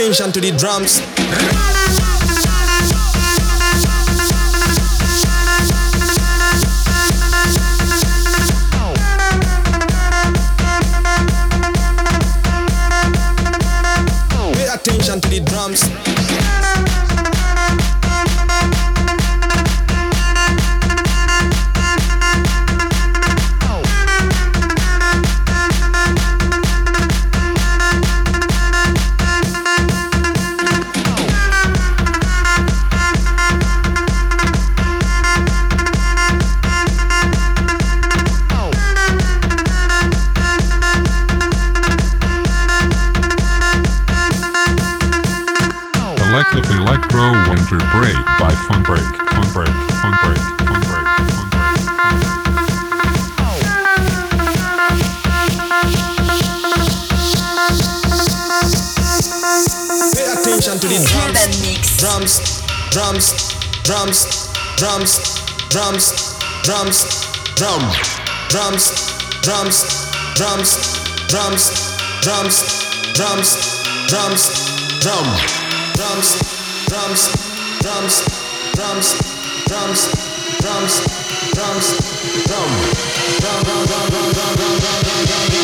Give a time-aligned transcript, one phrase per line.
[0.00, 1.09] Attention to the drums.
[70.40, 70.72] Drums,
[71.28, 71.68] drums,
[72.22, 72.64] drums,
[73.12, 73.50] drums,
[74.08, 74.42] drums,
[75.00, 75.28] drum,
[75.92, 76.28] drums,
[76.88, 77.28] drums,
[77.84, 78.24] drums,
[78.72, 79.20] drums,
[79.68, 80.00] drums,
[80.64, 81.04] drums,
[81.52, 81.92] drums,
[82.48, 82.72] drum,
[83.36, 85.60] drum, drum, drum, drum, drum, drum, drum, drum.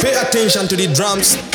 [0.00, 1.36] Pay attention to the drums.
[1.36, 1.53] Pay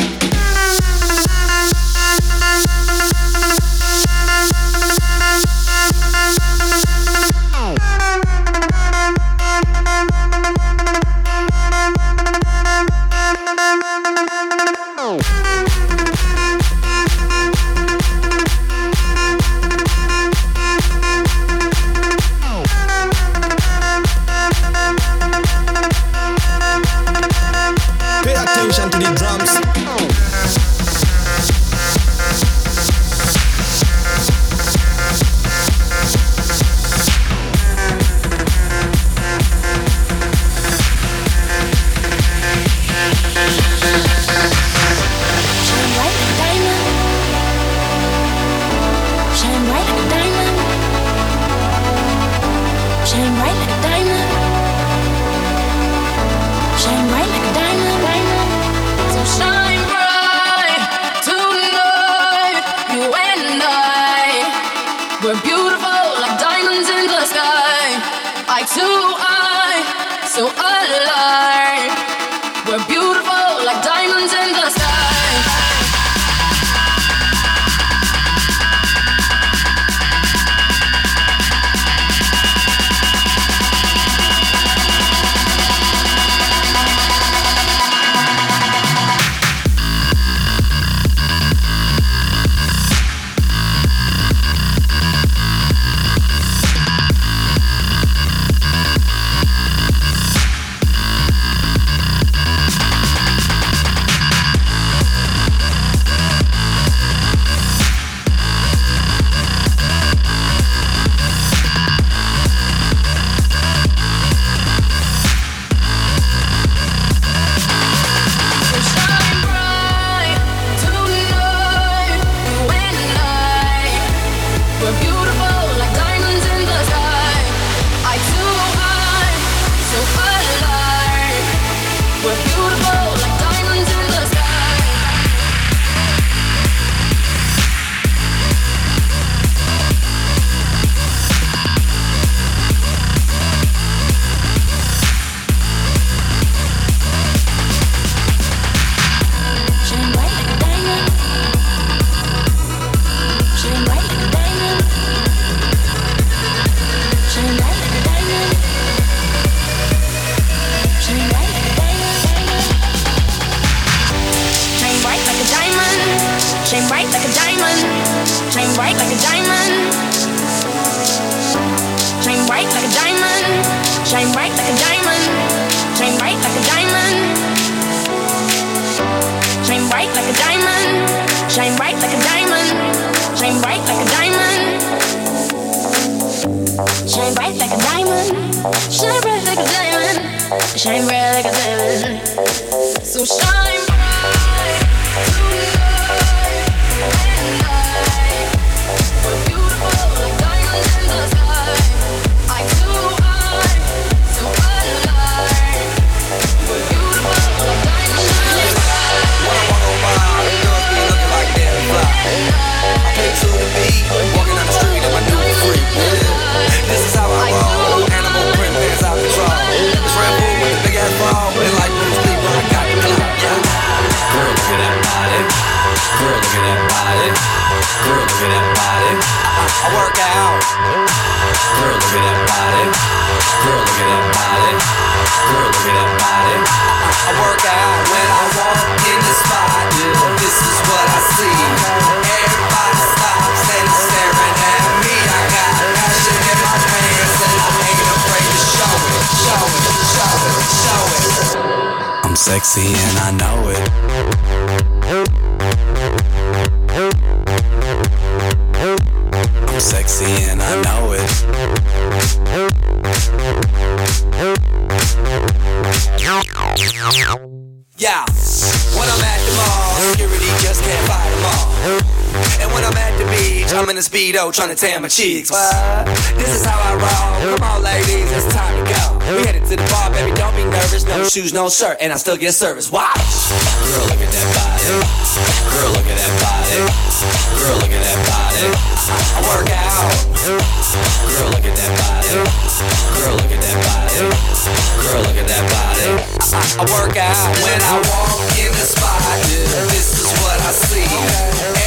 [274.59, 275.49] trying to tan my cheeks.
[275.49, 276.03] What?
[276.35, 277.55] This is how I roll.
[277.55, 279.01] Come on, ladies, it's time to go.
[279.39, 280.35] We headed to the bar, baby.
[280.35, 281.07] Don't be nervous.
[281.07, 282.91] No shoes, no shirt, and I still get service.
[282.91, 283.15] Watch.
[283.15, 284.99] Girl, look at that body.
[285.71, 286.75] Girl, look at that body.
[287.55, 288.67] Girl, look at that body.
[289.07, 290.27] I work out.
[290.43, 292.27] Girl, look at that body.
[293.15, 294.27] Girl, look at that body.
[295.07, 296.19] Girl, look at that body.
[296.51, 299.23] I, I work out when I walk in the spot.
[299.87, 301.78] This is what I see.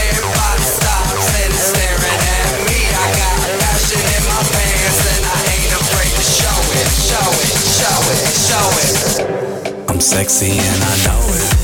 [10.03, 11.62] Sexy and I know it.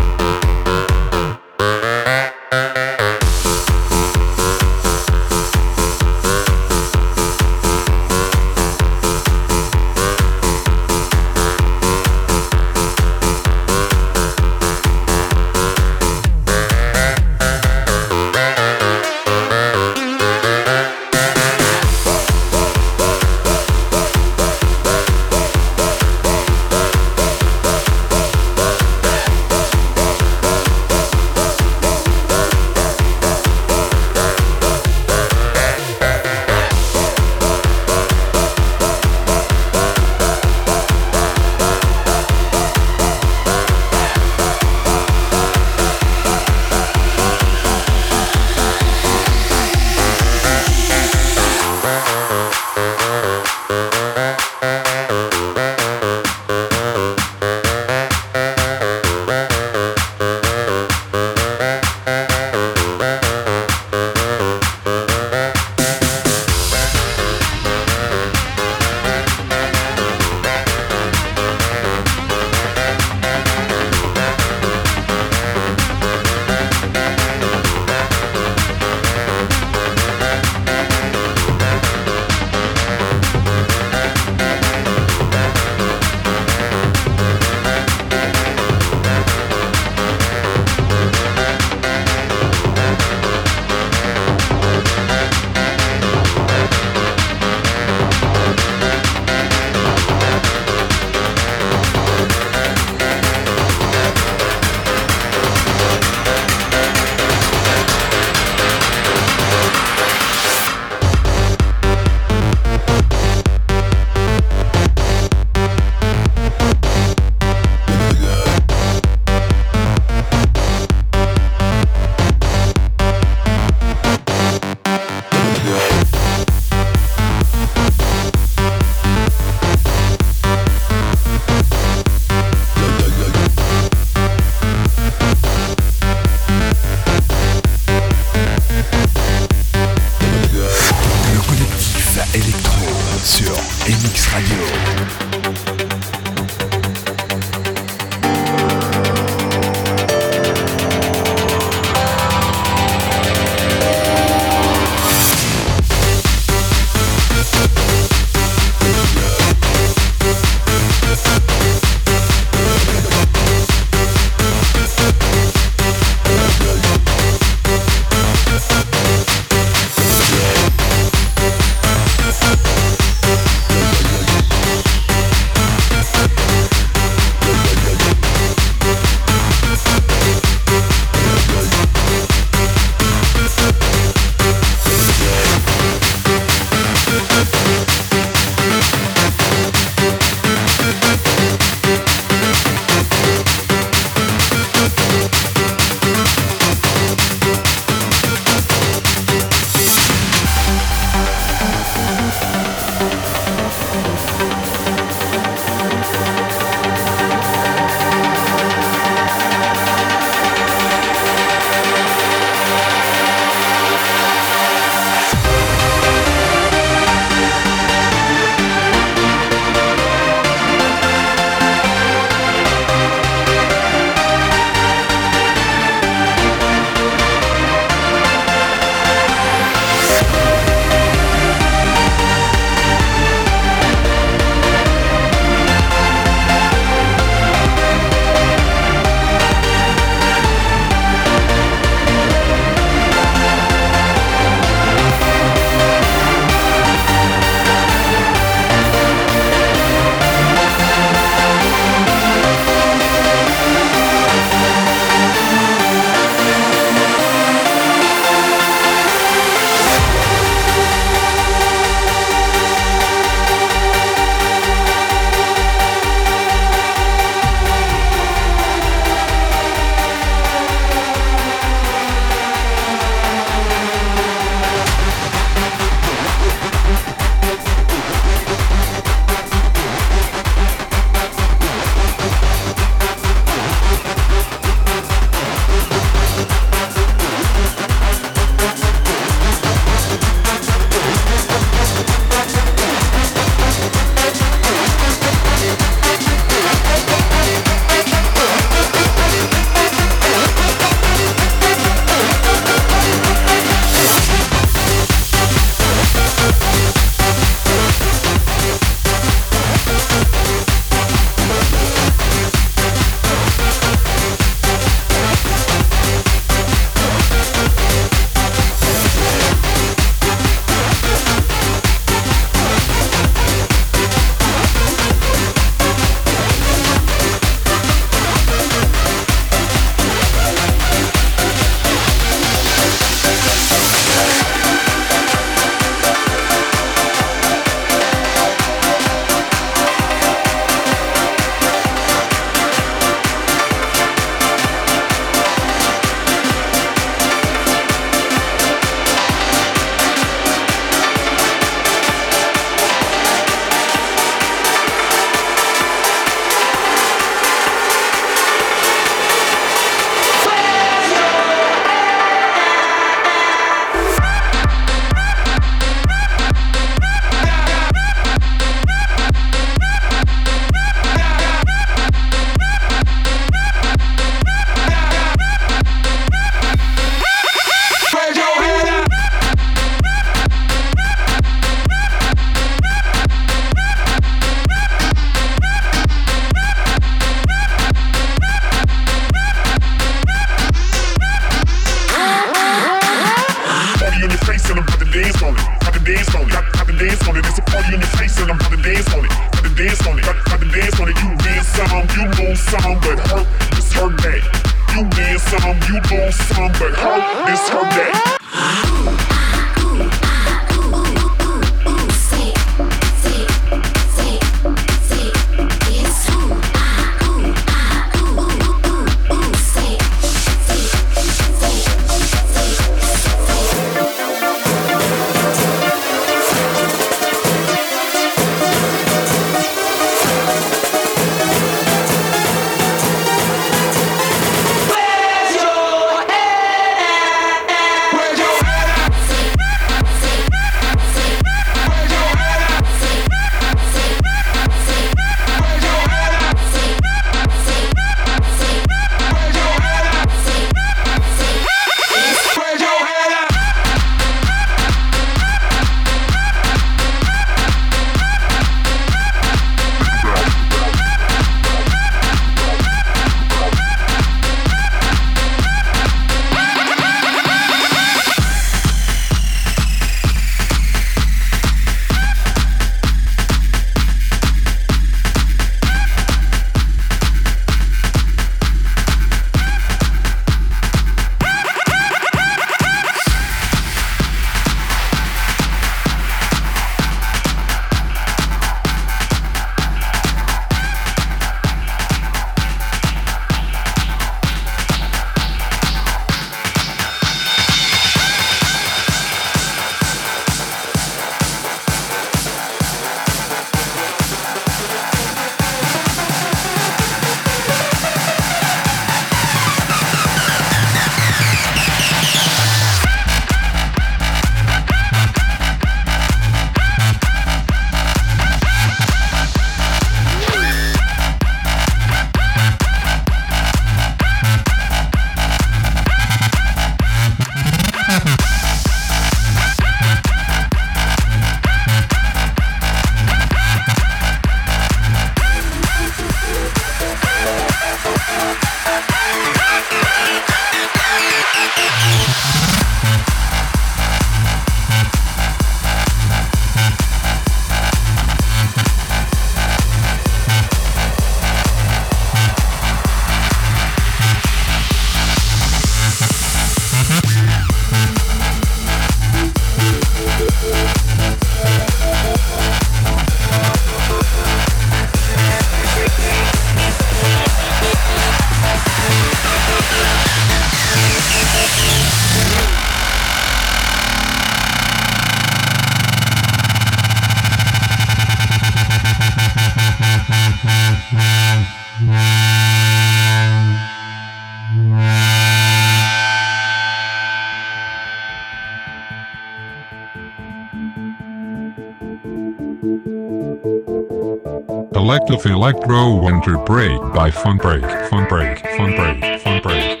[594.93, 600.00] Collective Electro Winter Break by fun break, fun break, Fun Break, Fun Break,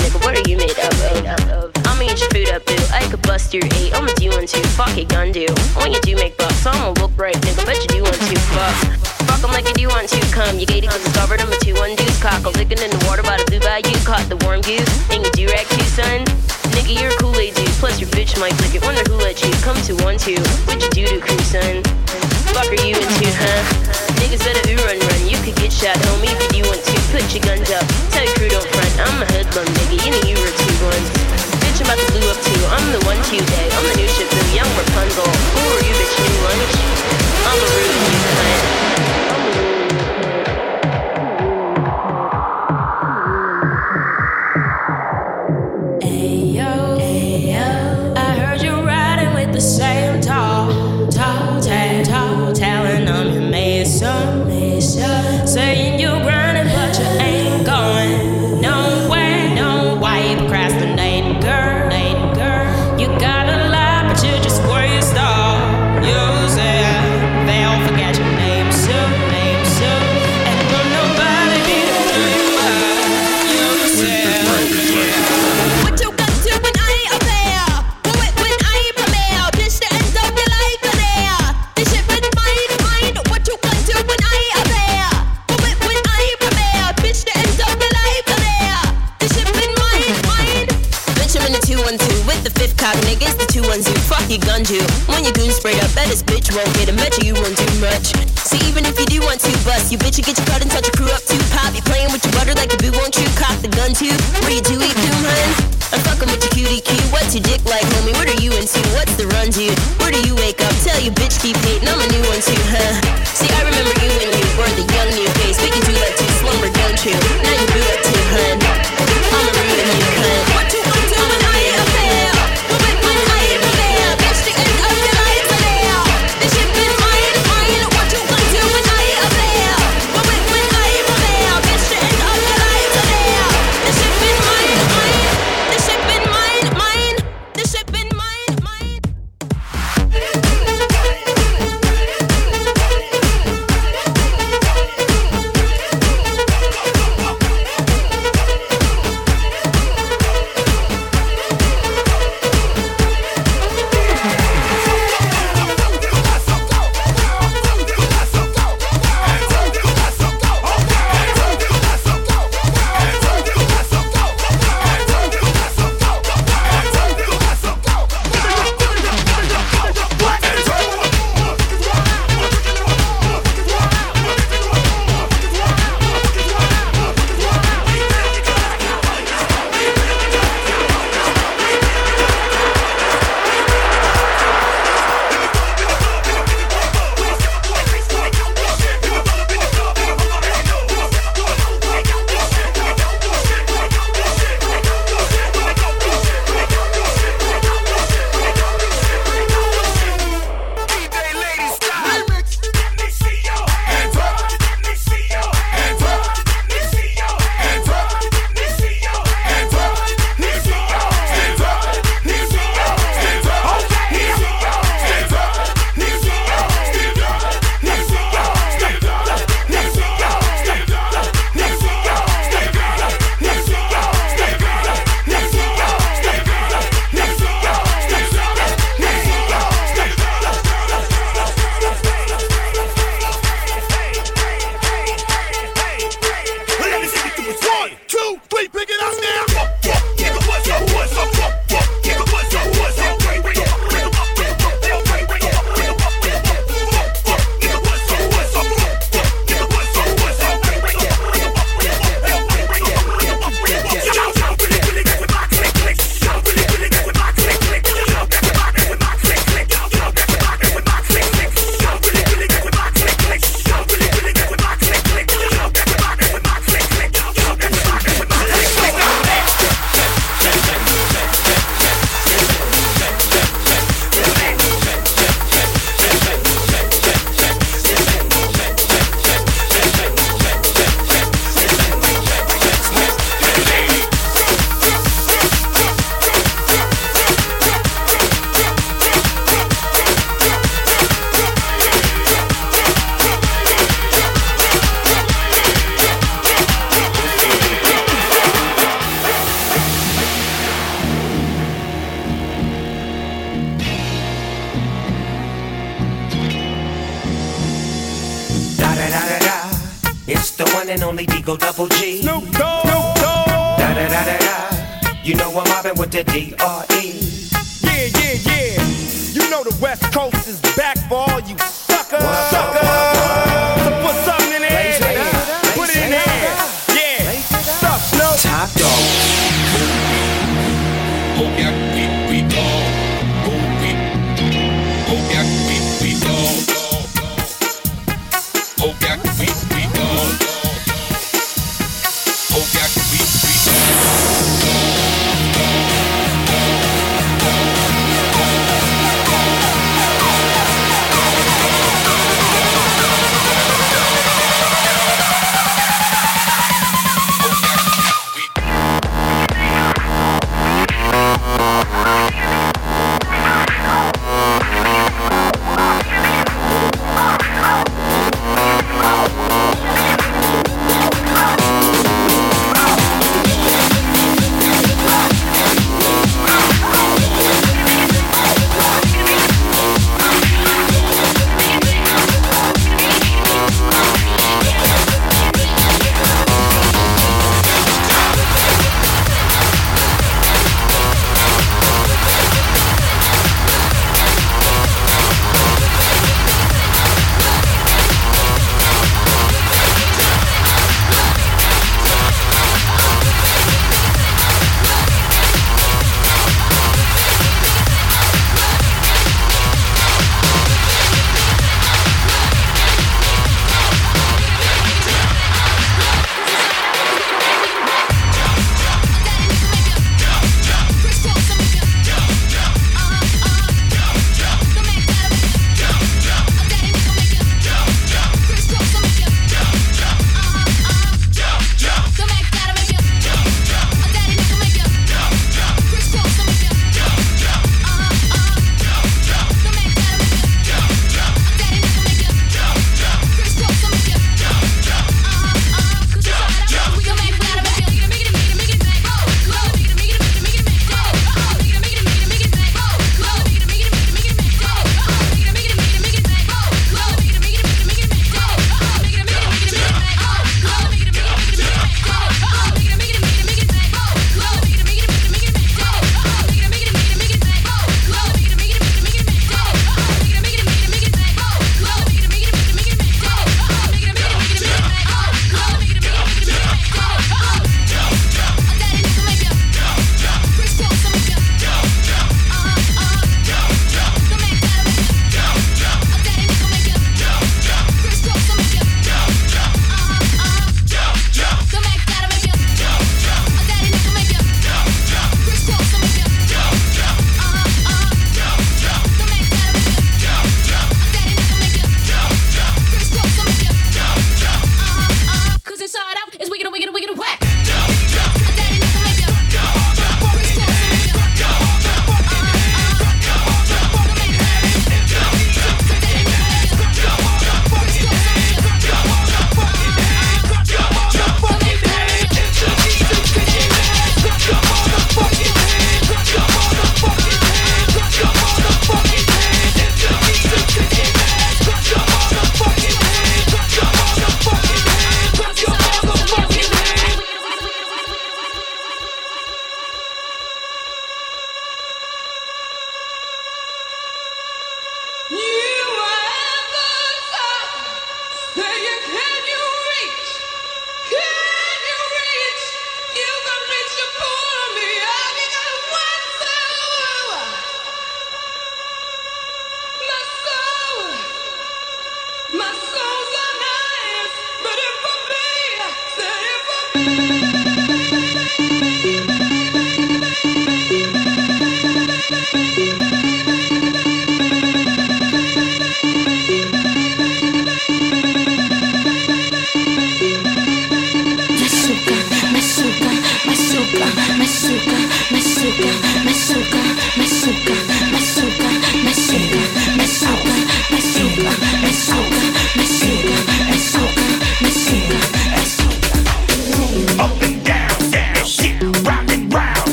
[0.00, 0.18] Nigga.
[0.24, 1.70] What are you made up of?
[1.86, 2.76] I'ma eat your food up, boo.
[2.92, 3.94] I could bust your eight.
[3.94, 4.62] I'ma do one two.
[4.78, 5.46] Fuck it, gun do.
[5.76, 7.64] When you do make bucks, I'ma look right, nigga.
[7.66, 8.38] Bet you do one two.
[8.54, 9.12] Fuck.
[9.28, 10.20] Fuck like you do want to.
[10.32, 12.20] Come, you gated cause discovered I'm a two one deuce.
[12.20, 13.94] Cockle licking in the water by the blue bayou.
[14.04, 14.88] Caught the warm goose.
[15.10, 16.24] And you do rag too, son.
[16.72, 17.68] Nigga, you're a Kool-Aid dude.
[17.76, 18.82] Plus your bitch might lick it.
[18.82, 20.40] Wonder who let you come to one two.
[20.66, 22.41] What you do to crew, son?
[22.52, 23.64] Fuck are you into, huh?
[24.20, 25.20] Niggas better ooh run run.
[25.24, 26.94] You could get shot, homie, if you want to.
[27.08, 27.84] Put your guns up.
[28.12, 28.92] Tell your crew don't front.
[29.00, 29.96] I'm a hoodlum, nigga.
[30.04, 31.08] You know you were two ones.
[31.64, 32.60] Bitch, I'm about to blue up too.
[32.68, 33.66] I'm the one to day.
[33.72, 35.24] I'm the new ship, young Rapunzel.
[35.24, 36.14] Who are you, bitch?
[36.20, 36.76] New lunch?
[37.48, 38.81] I'm a rude you cunt.
[94.32, 94.80] Your gun you.
[95.12, 97.52] When your goon sprayed up, bet this bitch won't get a Bet you you won't
[97.52, 98.16] do much.
[98.40, 100.72] See, even if you do want to bust, you bitch, you get your cut and
[100.72, 101.36] touch your crew up too.
[101.52, 103.28] Pop, you playing with your butter like a boo, won't you?
[103.36, 104.16] Cock the gun too.
[104.40, 105.48] What you do, eat doom, hun?
[105.92, 107.04] I'm fucking with your cutie cue.
[107.12, 108.16] What's your dick like, homie?
[108.16, 108.80] What are you into?
[108.96, 109.76] What's the run, dude?
[110.00, 110.72] Where do you wake up?
[110.80, 111.88] Tell you bitch keep hating.
[111.88, 112.96] I'm a new one too, huh?
[113.36, 114.01] See, I remember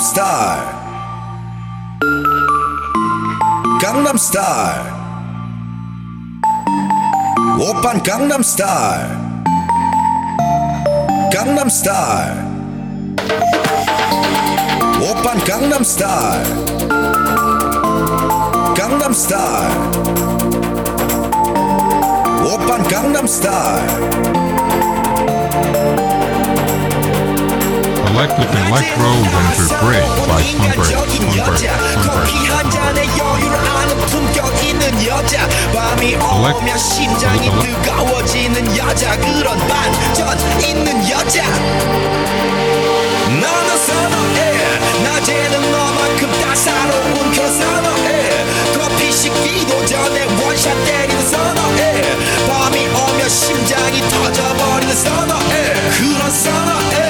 [0.00, 0.56] Gangnam Star.
[3.82, 4.74] Gangnam Star.
[7.60, 8.96] Open Gangnam Star.
[11.30, 12.32] Gangnam Star.
[15.04, 16.40] Open Gangnam Star.
[18.72, 19.68] Gangnam Star.
[22.48, 23.84] Open Gangnam Star.
[28.20, 32.40] collected electrode and her break by Sunbird, Sunbird, Sunbird.
[53.30, 57.09] 심장이 터져버리는 선어해 그런 선어해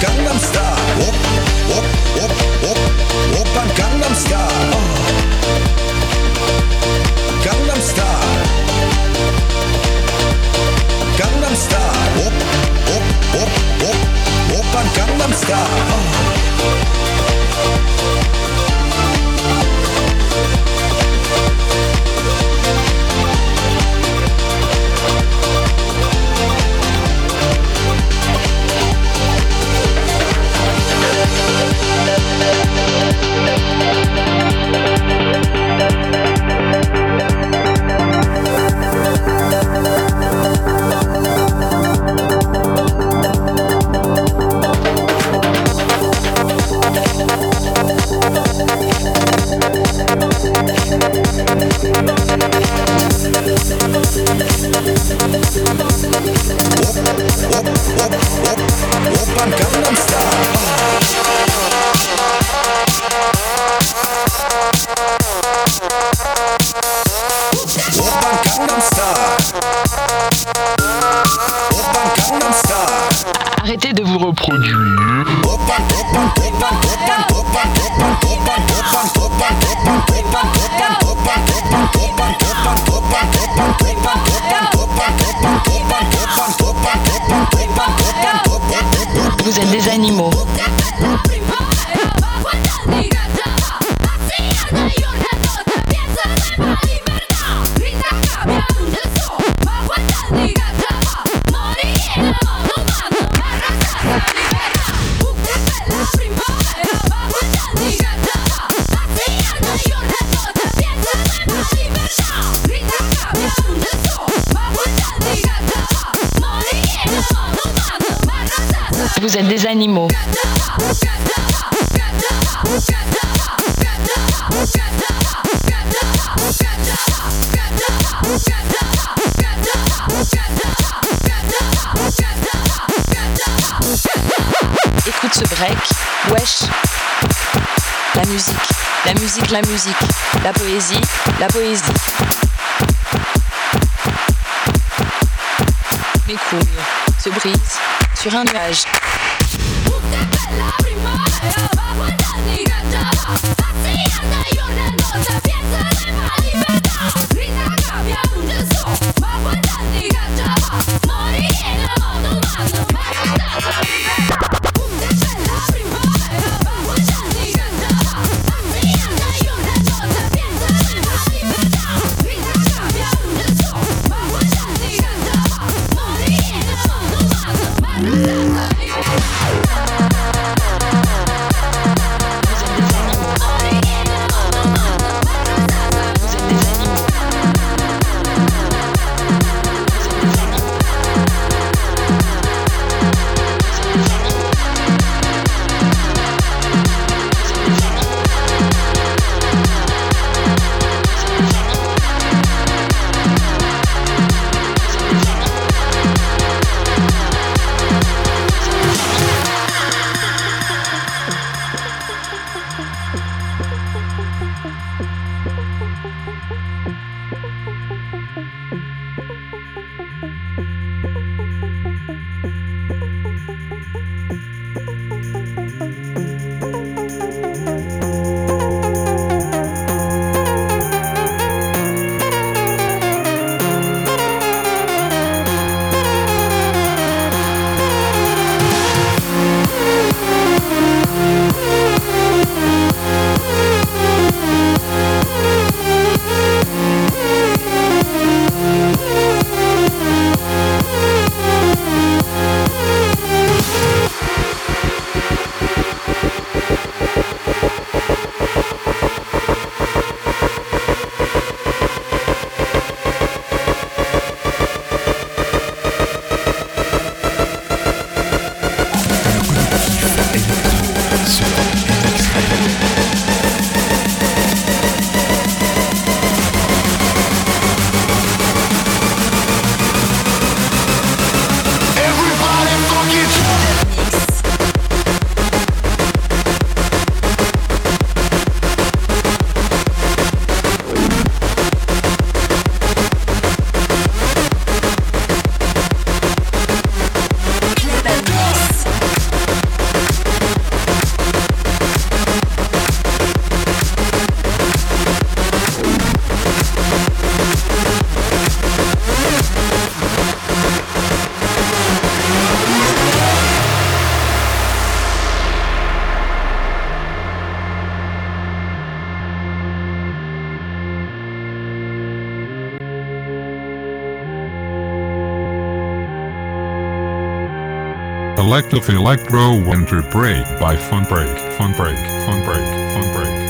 [0.00, 1.06] Gangnam Style.
[1.08, 1.14] Op,
[1.76, 1.84] op,
[2.22, 2.32] op,
[2.70, 2.78] op,
[3.38, 4.72] Oppa Gangnam Style.
[4.72, 4.82] Oh.
[7.44, 8.42] Gangnam Style.
[11.16, 12.26] Gangnam Style.
[12.26, 12.32] Op,
[12.94, 13.04] op,
[13.42, 13.50] op,
[13.88, 13.96] op,
[14.58, 15.56] Oppa Gangnam Style.
[15.90, 16.36] Oh.
[73.62, 74.76] Arrêtez de vous reproduire.
[89.44, 90.30] Vous êtes des animaux.
[135.06, 135.76] Écoute ce break.
[136.30, 136.62] Wesh.
[138.14, 138.54] La musique.
[139.04, 139.96] La musique, la musique.
[140.42, 141.00] La poésie.
[141.38, 141.82] La poésie.
[146.26, 146.60] Mes couilles
[147.18, 147.78] se brisent
[148.14, 148.84] sur un nuage.
[154.26, 155.45] nota y una nota.
[328.46, 332.64] Selective Electro Winter Break by fun break, fun break, Fun Break,
[332.94, 333.45] Fun Break,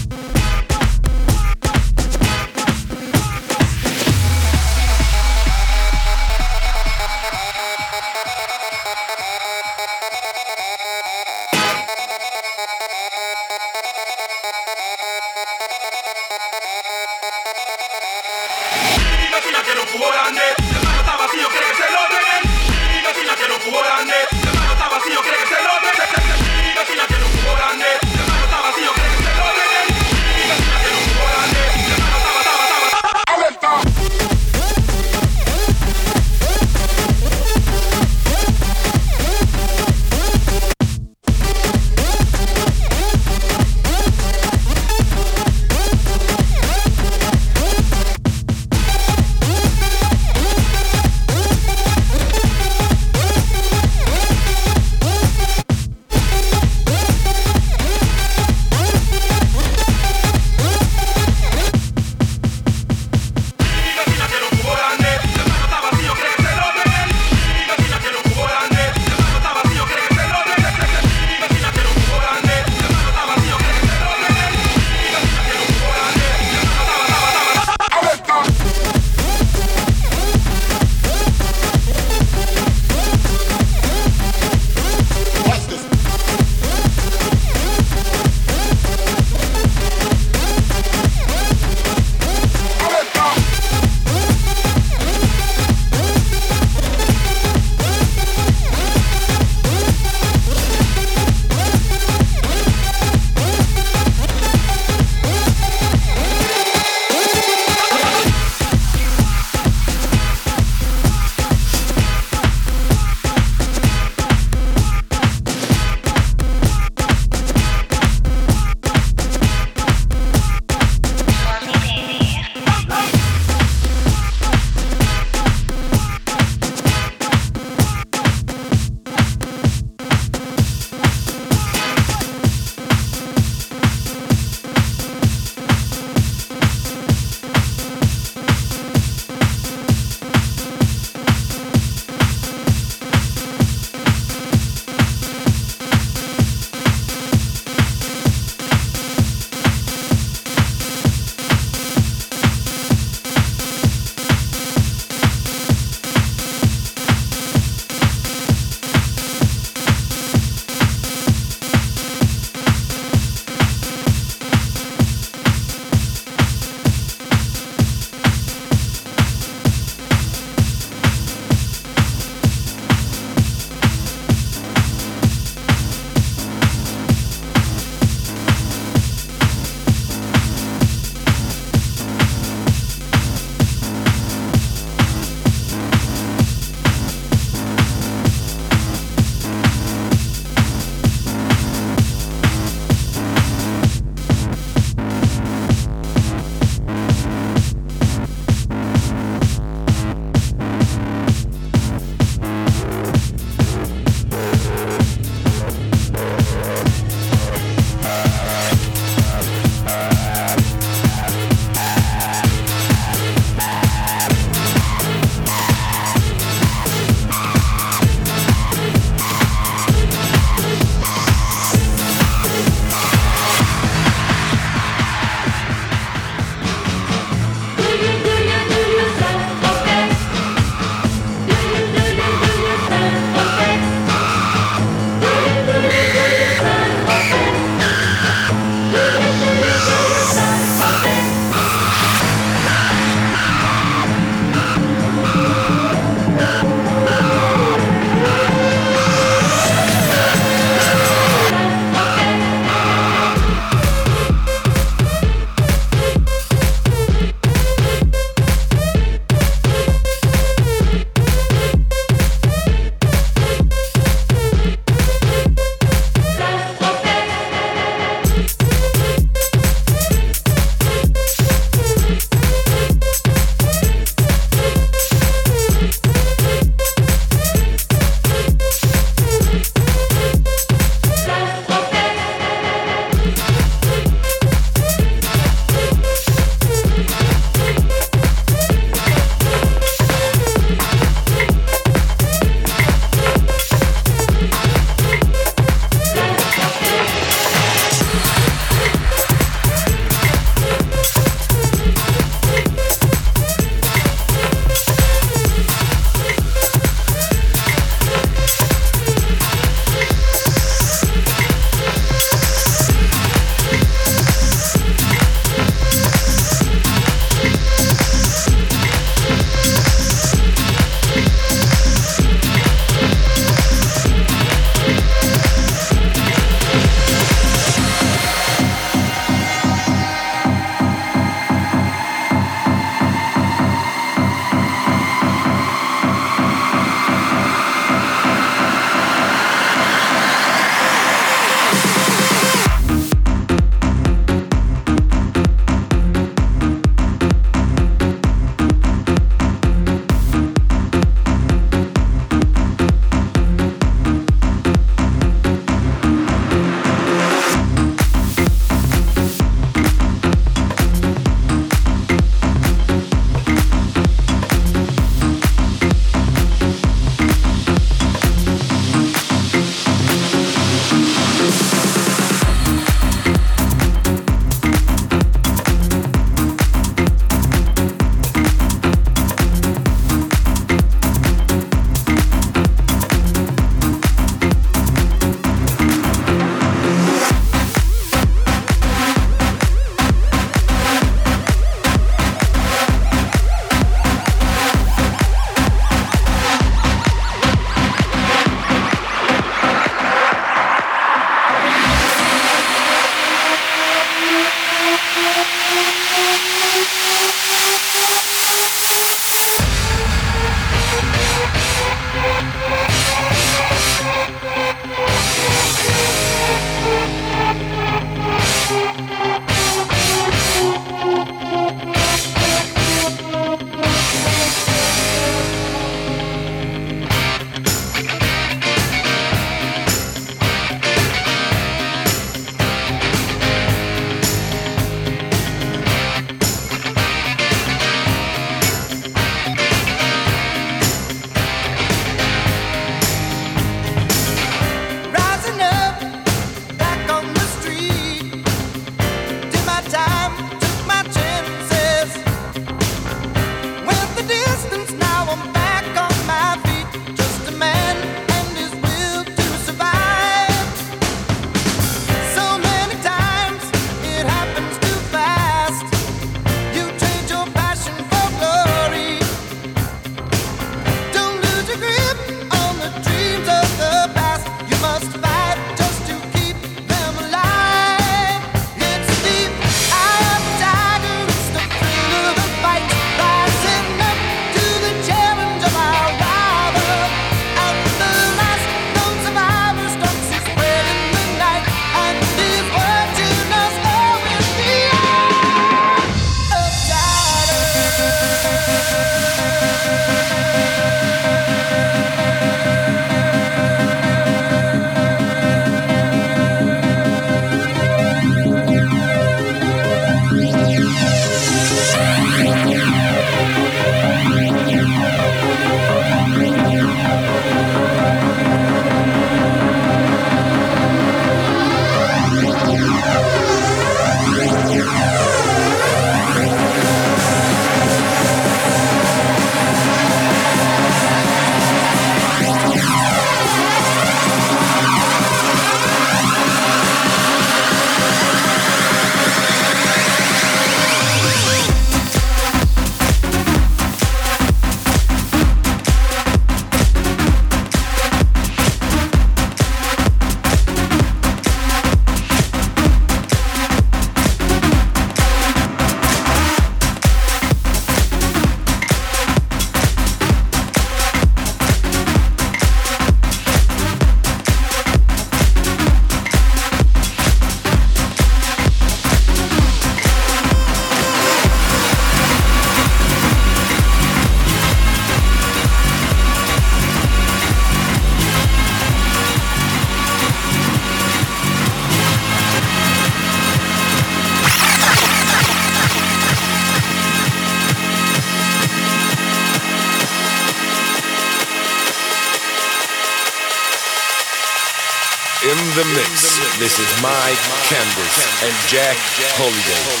[596.61, 598.95] This is Mike Candys and Jack
[599.33, 600.00] Holiday.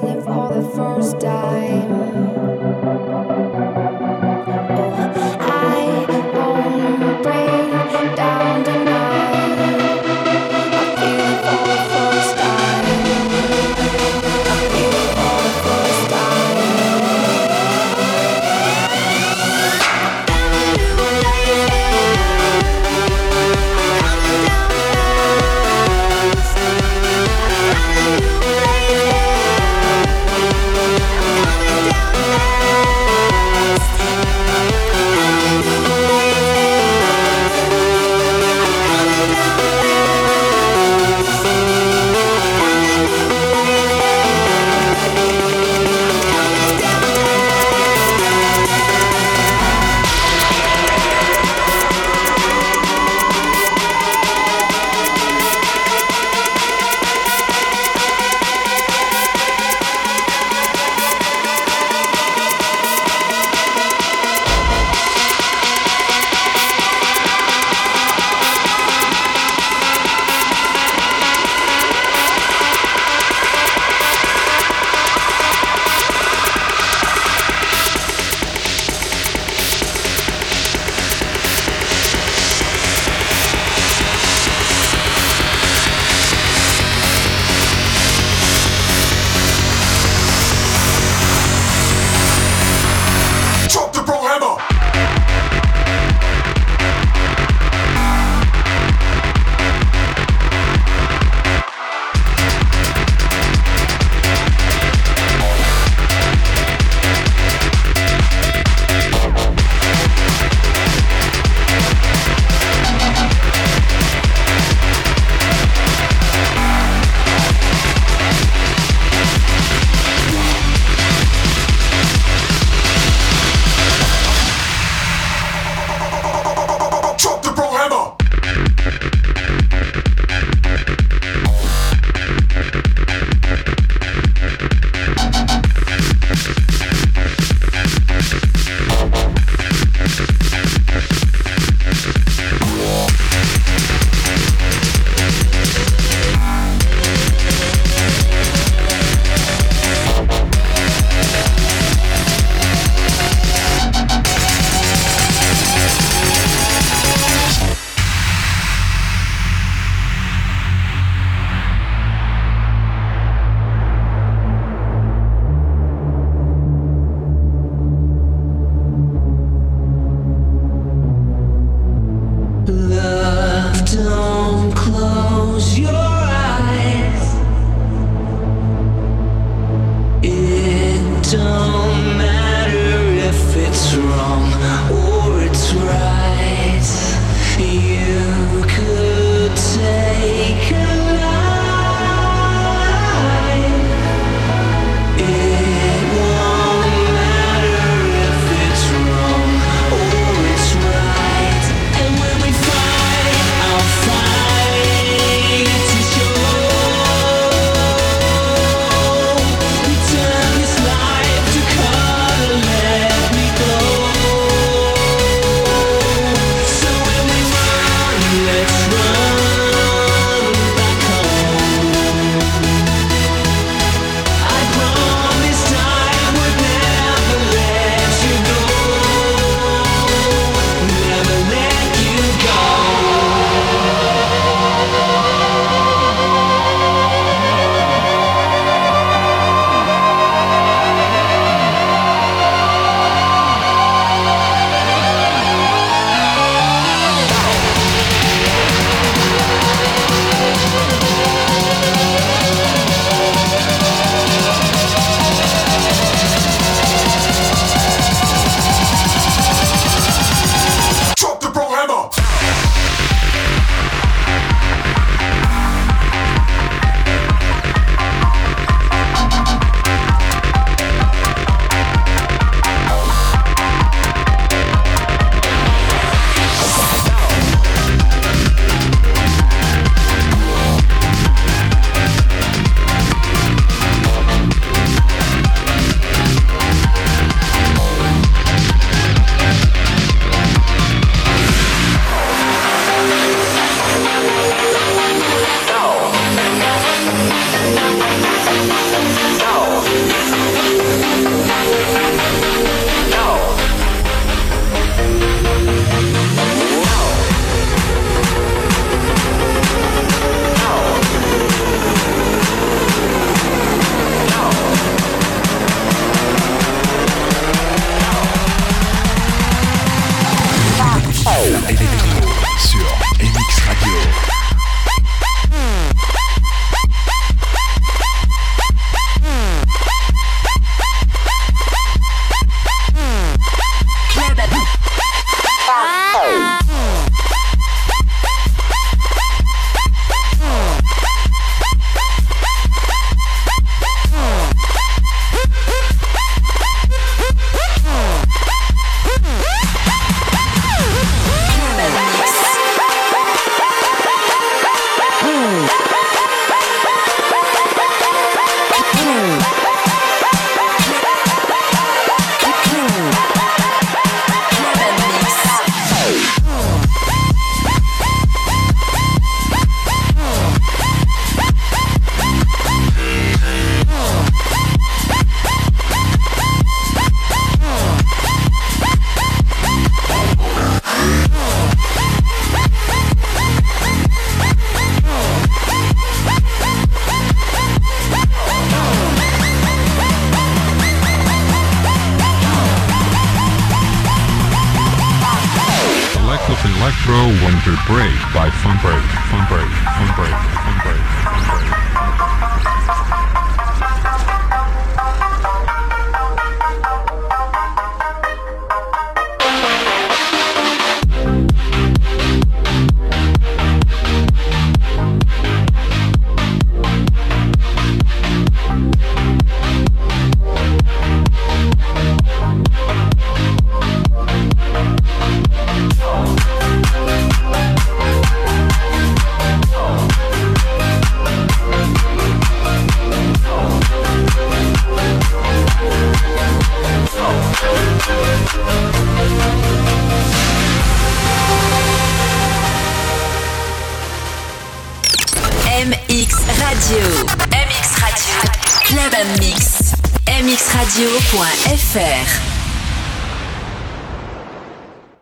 [0.00, 3.31] for the first time.